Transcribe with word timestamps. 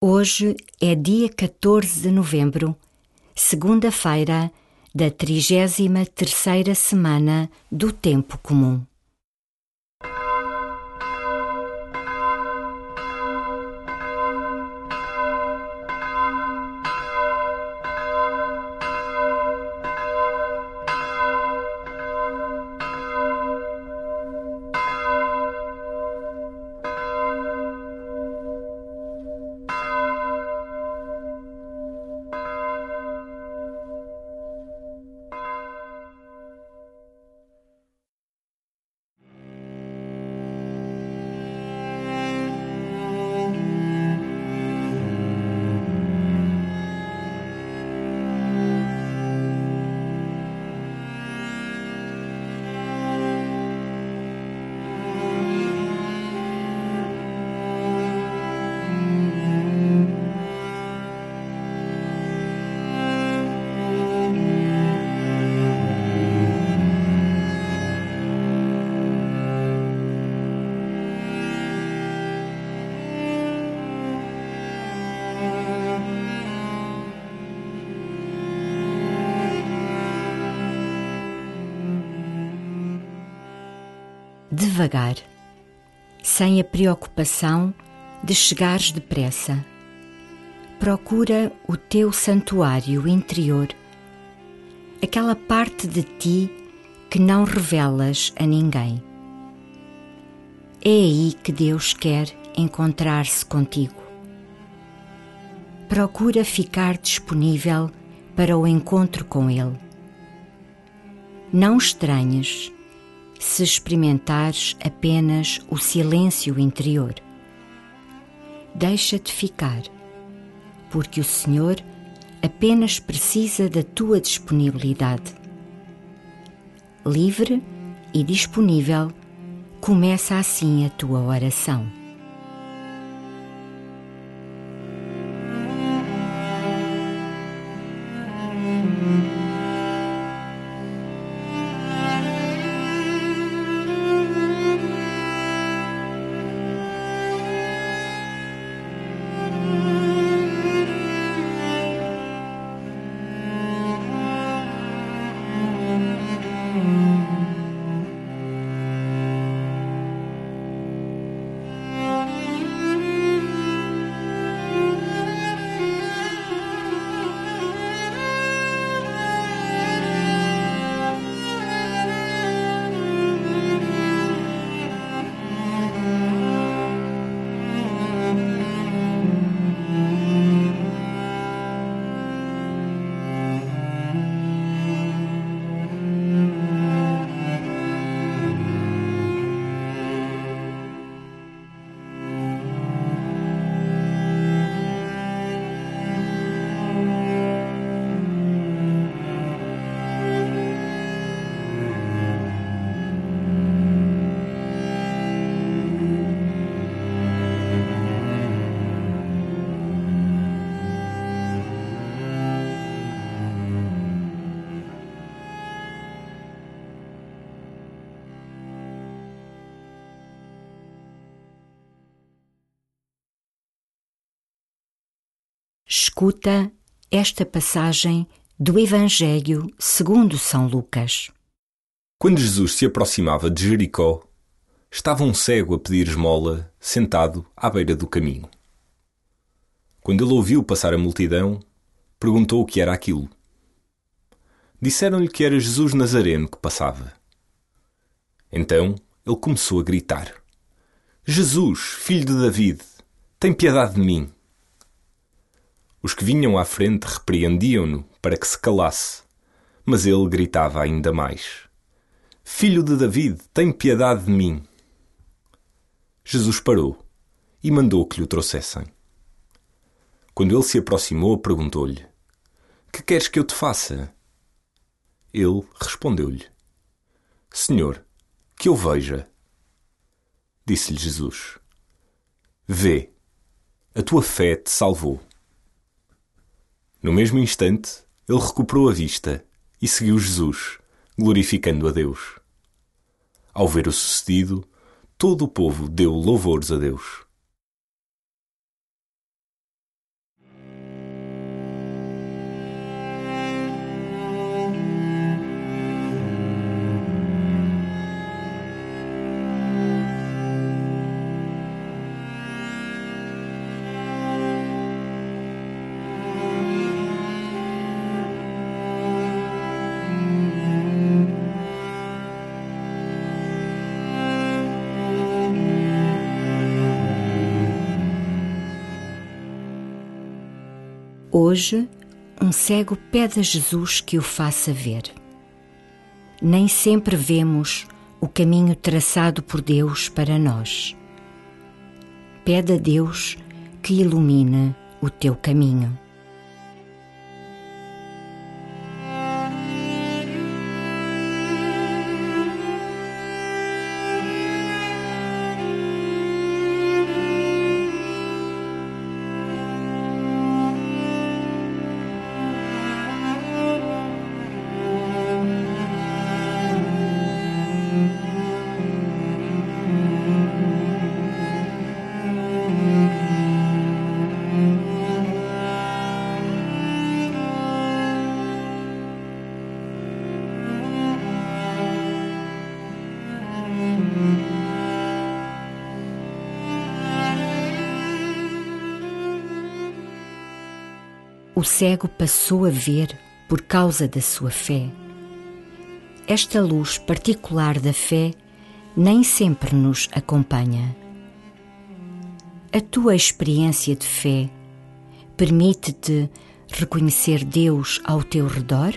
Hoje 0.00 0.56
é 0.80 0.94
dia 0.94 1.28
14 1.28 2.02
de 2.02 2.10
novembro, 2.12 2.76
segunda-feira 3.34 4.48
da 4.94 5.10
33ª 5.10 6.72
semana 6.72 7.50
do 7.68 7.90
Tempo 7.90 8.38
Comum. 8.38 8.80
Devagar, 84.50 85.16
sem 86.22 86.60
a 86.60 86.64
preocupação 86.64 87.72
de 88.22 88.34
chegares 88.34 88.90
depressa. 88.90 89.64
Procura 90.78 91.52
o 91.66 91.76
teu 91.76 92.12
santuário 92.12 93.06
interior, 93.06 93.68
aquela 95.02 95.36
parte 95.36 95.86
de 95.86 96.02
ti 96.02 96.50
que 97.10 97.18
não 97.18 97.44
revelas 97.44 98.32
a 98.38 98.46
ninguém. 98.46 99.02
É 100.84 100.88
aí 100.88 101.34
que 101.42 101.52
Deus 101.52 101.92
quer 101.92 102.28
encontrar-se 102.56 103.44
contigo. 103.44 104.02
Procura 105.88 106.44
ficar 106.44 106.96
disponível 106.96 107.90
para 108.36 108.56
o 108.56 108.66
encontro 108.66 109.24
com 109.24 109.50
Ele. 109.50 109.76
Não 111.52 111.78
estranhes 111.78 112.72
se 113.38 113.62
experimentares 113.62 114.76
apenas 114.84 115.60
o 115.68 115.76
silêncio 115.76 116.58
interior. 116.58 117.14
Deixa-te 118.74 119.32
ficar, 119.32 119.82
porque 120.90 121.20
o 121.20 121.24
Senhor 121.24 121.76
apenas 122.42 122.98
precisa 122.98 123.68
da 123.68 123.82
tua 123.82 124.20
disponibilidade. 124.20 125.34
Livre 127.04 127.62
e 128.12 128.22
disponível, 128.22 129.12
começa 129.80 130.38
assim 130.38 130.84
a 130.84 130.90
tua 130.90 131.20
oração. 131.20 131.86
Escuta 226.18 226.68
esta 227.12 227.46
passagem 227.46 228.26
do 228.58 228.76
Evangelho 228.76 229.72
segundo 229.78 230.36
São 230.36 230.66
Lucas. 230.66 231.30
Quando 232.18 232.40
Jesus 232.40 232.72
se 232.72 232.84
aproximava 232.84 233.48
de 233.48 233.68
Jericó, 233.68 234.24
estava 234.90 235.22
um 235.22 235.32
cego 235.32 235.76
a 235.76 235.78
pedir 235.78 236.08
esmola, 236.08 236.74
sentado 236.80 237.46
à 237.56 237.70
beira 237.70 237.94
do 237.94 238.08
caminho. 238.08 238.50
Quando 240.00 240.24
ele 240.24 240.32
ouviu 240.32 240.60
passar 240.60 240.92
a 240.92 240.98
multidão, 240.98 241.60
perguntou 242.18 242.62
o 242.62 242.66
que 242.66 242.80
era 242.80 242.92
aquilo. 242.92 243.30
Disseram-lhe 244.82 245.28
que 245.28 245.44
era 245.44 245.60
Jesus 245.60 245.94
Nazareno 245.94 246.48
que 246.48 246.58
passava. 246.58 247.12
Então 248.50 248.96
ele 249.24 249.36
começou 249.36 249.78
a 249.78 249.84
gritar: 249.84 250.34
Jesus, 251.24 251.78
filho 251.78 252.24
de 252.24 252.34
David, 252.34 252.80
tem 253.38 253.52
piedade 253.52 253.94
de 253.94 254.00
mim. 254.00 254.32
Os 256.08 256.14
que 256.14 256.24
vinham 256.24 256.56
à 256.56 256.64
frente 256.64 257.04
repreendiam-no 257.04 258.02
para 258.22 258.34
que 258.34 258.48
se 258.48 258.58
calasse, 258.58 259.22
mas 259.84 260.06
ele 260.06 260.26
gritava 260.26 260.82
ainda 260.82 261.12
mais: 261.12 261.68
Filho 262.42 262.82
de 262.82 262.96
David, 262.96 263.42
tem 263.52 263.70
piedade 263.70 264.24
de 264.24 264.30
mim. 264.30 264.66
Jesus 266.24 266.60
parou 266.60 267.06
e 267.62 267.70
mandou 267.70 268.06
que 268.06 268.16
lhe 268.16 268.22
o 268.24 268.26
trouxessem. 268.26 268.86
Quando 270.32 270.56
ele 270.56 270.62
se 270.62 270.78
aproximou, 270.78 271.36
perguntou-lhe: 271.36 272.02
Que 272.90 273.02
queres 273.02 273.28
que 273.28 273.38
eu 273.38 273.44
te 273.44 273.54
faça? 273.54 274.10
Ele 275.30 275.62
respondeu-lhe: 275.78 276.46
Senhor, 277.52 278.02
que 278.56 278.70
eu 278.70 278.74
veja. 278.74 279.28
Disse-lhe 280.64 280.98
Jesus: 280.98 281.58
Vê, 282.66 283.12
a 283.94 284.02
tua 284.02 284.22
fé 284.22 284.56
te 284.56 284.70
salvou. 284.70 285.27
No 287.00 287.12
mesmo 287.12 287.38
instante, 287.38 288.02
ele 288.28 288.38
recuperou 288.38 288.88
a 288.88 288.92
vista 288.92 289.44
e 289.80 289.86
seguiu 289.86 290.18
Jesus, 290.18 290.78
glorificando 291.16 291.86
a 291.86 291.92
Deus. 291.92 292.40
Ao 293.54 293.68
ver 293.68 293.86
o 293.86 293.92
sucedido, 293.92 294.64
todo 295.16 295.44
o 295.44 295.48
povo 295.48 295.88
deu 295.88 296.12
louvores 296.12 296.72
a 296.72 296.76
Deus. 296.76 297.27
Hoje, 331.40 331.88
um 332.42 332.50
cego 332.50 332.96
pede 333.12 333.38
a 333.38 333.42
Jesus 333.44 334.00
que 334.00 334.18
o 334.18 334.22
faça 334.22 334.72
ver. 334.72 335.04
Nem 336.42 336.66
sempre 336.66 337.14
vemos 337.14 337.86
o 338.20 338.26
caminho 338.26 338.74
traçado 338.74 339.40
por 339.40 339.60
Deus 339.60 340.08
para 340.08 340.36
nós. 340.36 340.96
Pede 342.44 342.72
a 342.72 342.76
Deus 342.76 343.38
que 343.80 344.00
ilumine 344.00 344.74
o 345.00 345.08
teu 345.08 345.36
caminho. 345.36 345.96
O 391.58 391.64
cego 391.64 392.06
passou 392.06 392.64
a 392.64 392.70
ver 392.70 393.18
por 393.48 393.62
causa 393.62 394.06
da 394.06 394.20
sua 394.20 394.48
fé. 394.48 394.88
Esta 396.24 396.60
luz 396.60 396.98
particular 396.98 397.80
da 397.80 397.92
fé 397.92 398.30
nem 398.96 399.24
sempre 399.24 399.74
nos 399.74 400.08
acompanha. 400.12 400.96
A 402.72 402.80
tua 402.80 403.16
experiência 403.16 403.96
de 403.96 404.06
fé 404.06 404.48
permite-te 405.36 406.30
reconhecer 406.68 407.44
Deus 407.44 408.00
ao 408.04 408.22
teu 408.22 408.46
redor? 408.46 408.92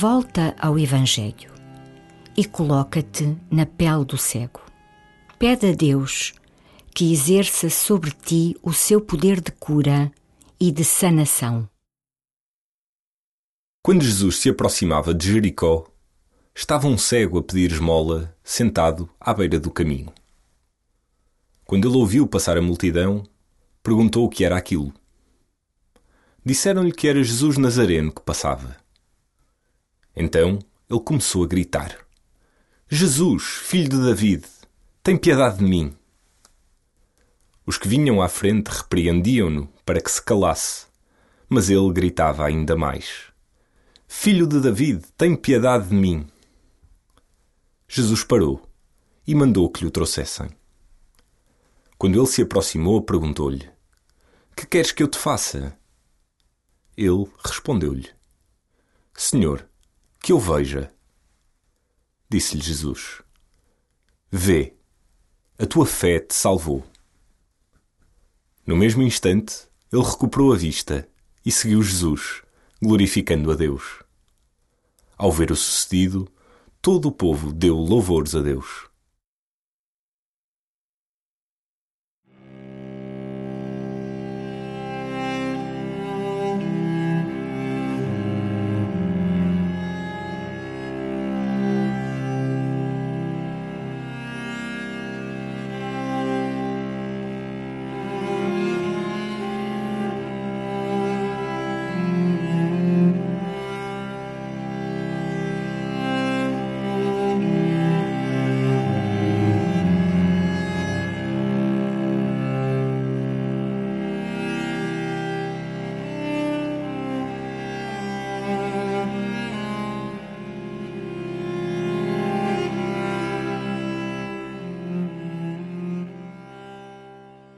Volta 0.00 0.56
ao 0.58 0.78
Evangelho 0.78 1.52
e 2.34 2.42
coloca-te 2.42 3.36
na 3.50 3.66
pele 3.66 4.02
do 4.02 4.16
cego. 4.16 4.62
Pede 5.38 5.66
a 5.66 5.72
Deus 5.74 6.32
que 6.94 7.12
exerça 7.12 7.68
sobre 7.68 8.10
ti 8.10 8.56
o 8.62 8.72
seu 8.72 9.02
poder 9.02 9.42
de 9.42 9.52
cura 9.52 10.10
e 10.58 10.72
de 10.72 10.84
sanação. 10.86 11.68
Quando 13.82 14.02
Jesus 14.02 14.38
se 14.38 14.48
aproximava 14.48 15.12
de 15.12 15.32
Jericó, 15.32 15.86
estava 16.54 16.86
um 16.86 16.96
cego 16.96 17.38
a 17.38 17.42
pedir 17.42 17.70
esmola, 17.70 18.34
sentado 18.42 19.06
à 19.20 19.34
beira 19.34 19.60
do 19.60 19.70
caminho. 19.70 20.10
Quando 21.66 21.86
ele 21.86 21.98
ouviu 21.98 22.26
passar 22.26 22.56
a 22.56 22.62
multidão, 22.62 23.22
perguntou 23.82 24.24
o 24.24 24.30
que 24.30 24.46
era 24.46 24.56
aquilo. 24.56 24.94
Disseram-lhe 26.42 26.90
que 26.90 27.06
era 27.06 27.22
Jesus 27.22 27.58
Nazareno 27.58 28.10
que 28.10 28.22
passava. 28.22 28.80
Então 30.14 30.58
ele 30.88 31.00
começou 31.00 31.44
a 31.44 31.46
gritar: 31.46 31.96
Jesus, 32.88 33.42
filho 33.42 33.88
de 33.88 33.98
David, 33.98 34.44
tem 35.02 35.16
piedade 35.16 35.58
de 35.58 35.64
mim. 35.64 35.94
Os 37.64 37.78
que 37.78 37.86
vinham 37.86 38.20
à 38.20 38.28
frente 38.28 38.68
repreendiam-no 38.68 39.68
para 39.84 40.00
que 40.00 40.10
se 40.10 40.20
calasse, 40.20 40.86
mas 41.48 41.70
ele 41.70 41.92
gritava 41.92 42.44
ainda 42.44 42.76
mais: 42.76 43.30
Filho 44.08 44.46
de 44.46 44.60
David, 44.60 45.04
tem 45.16 45.36
piedade 45.36 45.88
de 45.88 45.94
mim. 45.94 46.26
Jesus 47.86 48.24
parou 48.24 48.68
e 49.24 49.34
mandou 49.36 49.70
que 49.70 49.82
lhe 49.82 49.86
o 49.86 49.90
trouxessem. 49.90 50.50
Quando 51.96 52.18
ele 52.18 52.26
se 52.26 52.42
aproximou, 52.42 53.02
perguntou-lhe: 53.02 53.70
Que 54.56 54.66
queres 54.66 54.90
que 54.90 55.02
eu 55.02 55.08
te 55.08 55.16
faça? 55.16 55.78
Ele 56.96 57.30
respondeu-lhe: 57.44 58.10
Senhor, 59.14 59.69
que 60.22 60.32
eu 60.32 60.38
veja. 60.38 60.92
Disse-lhe 62.28 62.62
Jesus: 62.62 63.22
Vê, 64.30 64.74
a 65.58 65.66
tua 65.66 65.86
fé 65.86 66.20
te 66.20 66.34
salvou. 66.34 66.84
No 68.66 68.76
mesmo 68.76 69.02
instante, 69.02 69.66
ele 69.92 70.02
recuperou 70.02 70.52
a 70.52 70.56
vista 70.56 71.08
e 71.44 71.50
seguiu 71.50 71.82
Jesus, 71.82 72.42
glorificando 72.80 73.50
a 73.50 73.56
Deus. 73.56 74.02
Ao 75.16 75.32
ver 75.32 75.50
o 75.50 75.56
sucedido, 75.56 76.30
todo 76.80 77.08
o 77.08 77.12
povo 77.12 77.52
deu 77.52 77.76
louvores 77.76 78.34
a 78.34 78.40
Deus. 78.40 78.89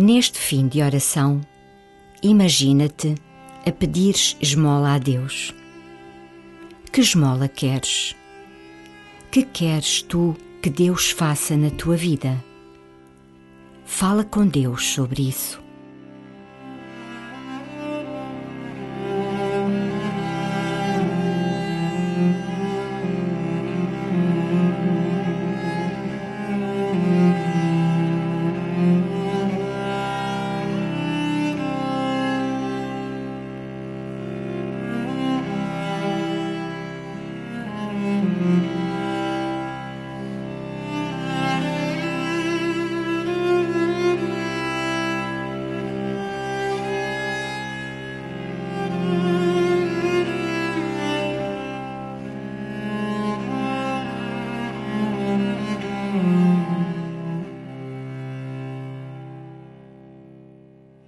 Neste 0.00 0.38
fim 0.38 0.68
de 0.68 0.80
oração, 0.80 1.40
imagina-te 2.22 3.16
a 3.66 3.72
pedires 3.72 4.36
esmola 4.40 4.94
a 4.94 4.98
Deus. 4.98 5.52
Que 6.92 7.00
esmola 7.00 7.48
queres? 7.48 8.14
Que 9.28 9.42
queres 9.42 10.02
tu 10.02 10.36
que 10.62 10.70
Deus 10.70 11.10
faça 11.10 11.56
na 11.56 11.70
tua 11.70 11.96
vida? 11.96 12.44
Fala 13.84 14.22
com 14.22 14.46
Deus 14.46 14.86
sobre 14.86 15.28
isso. 15.28 15.60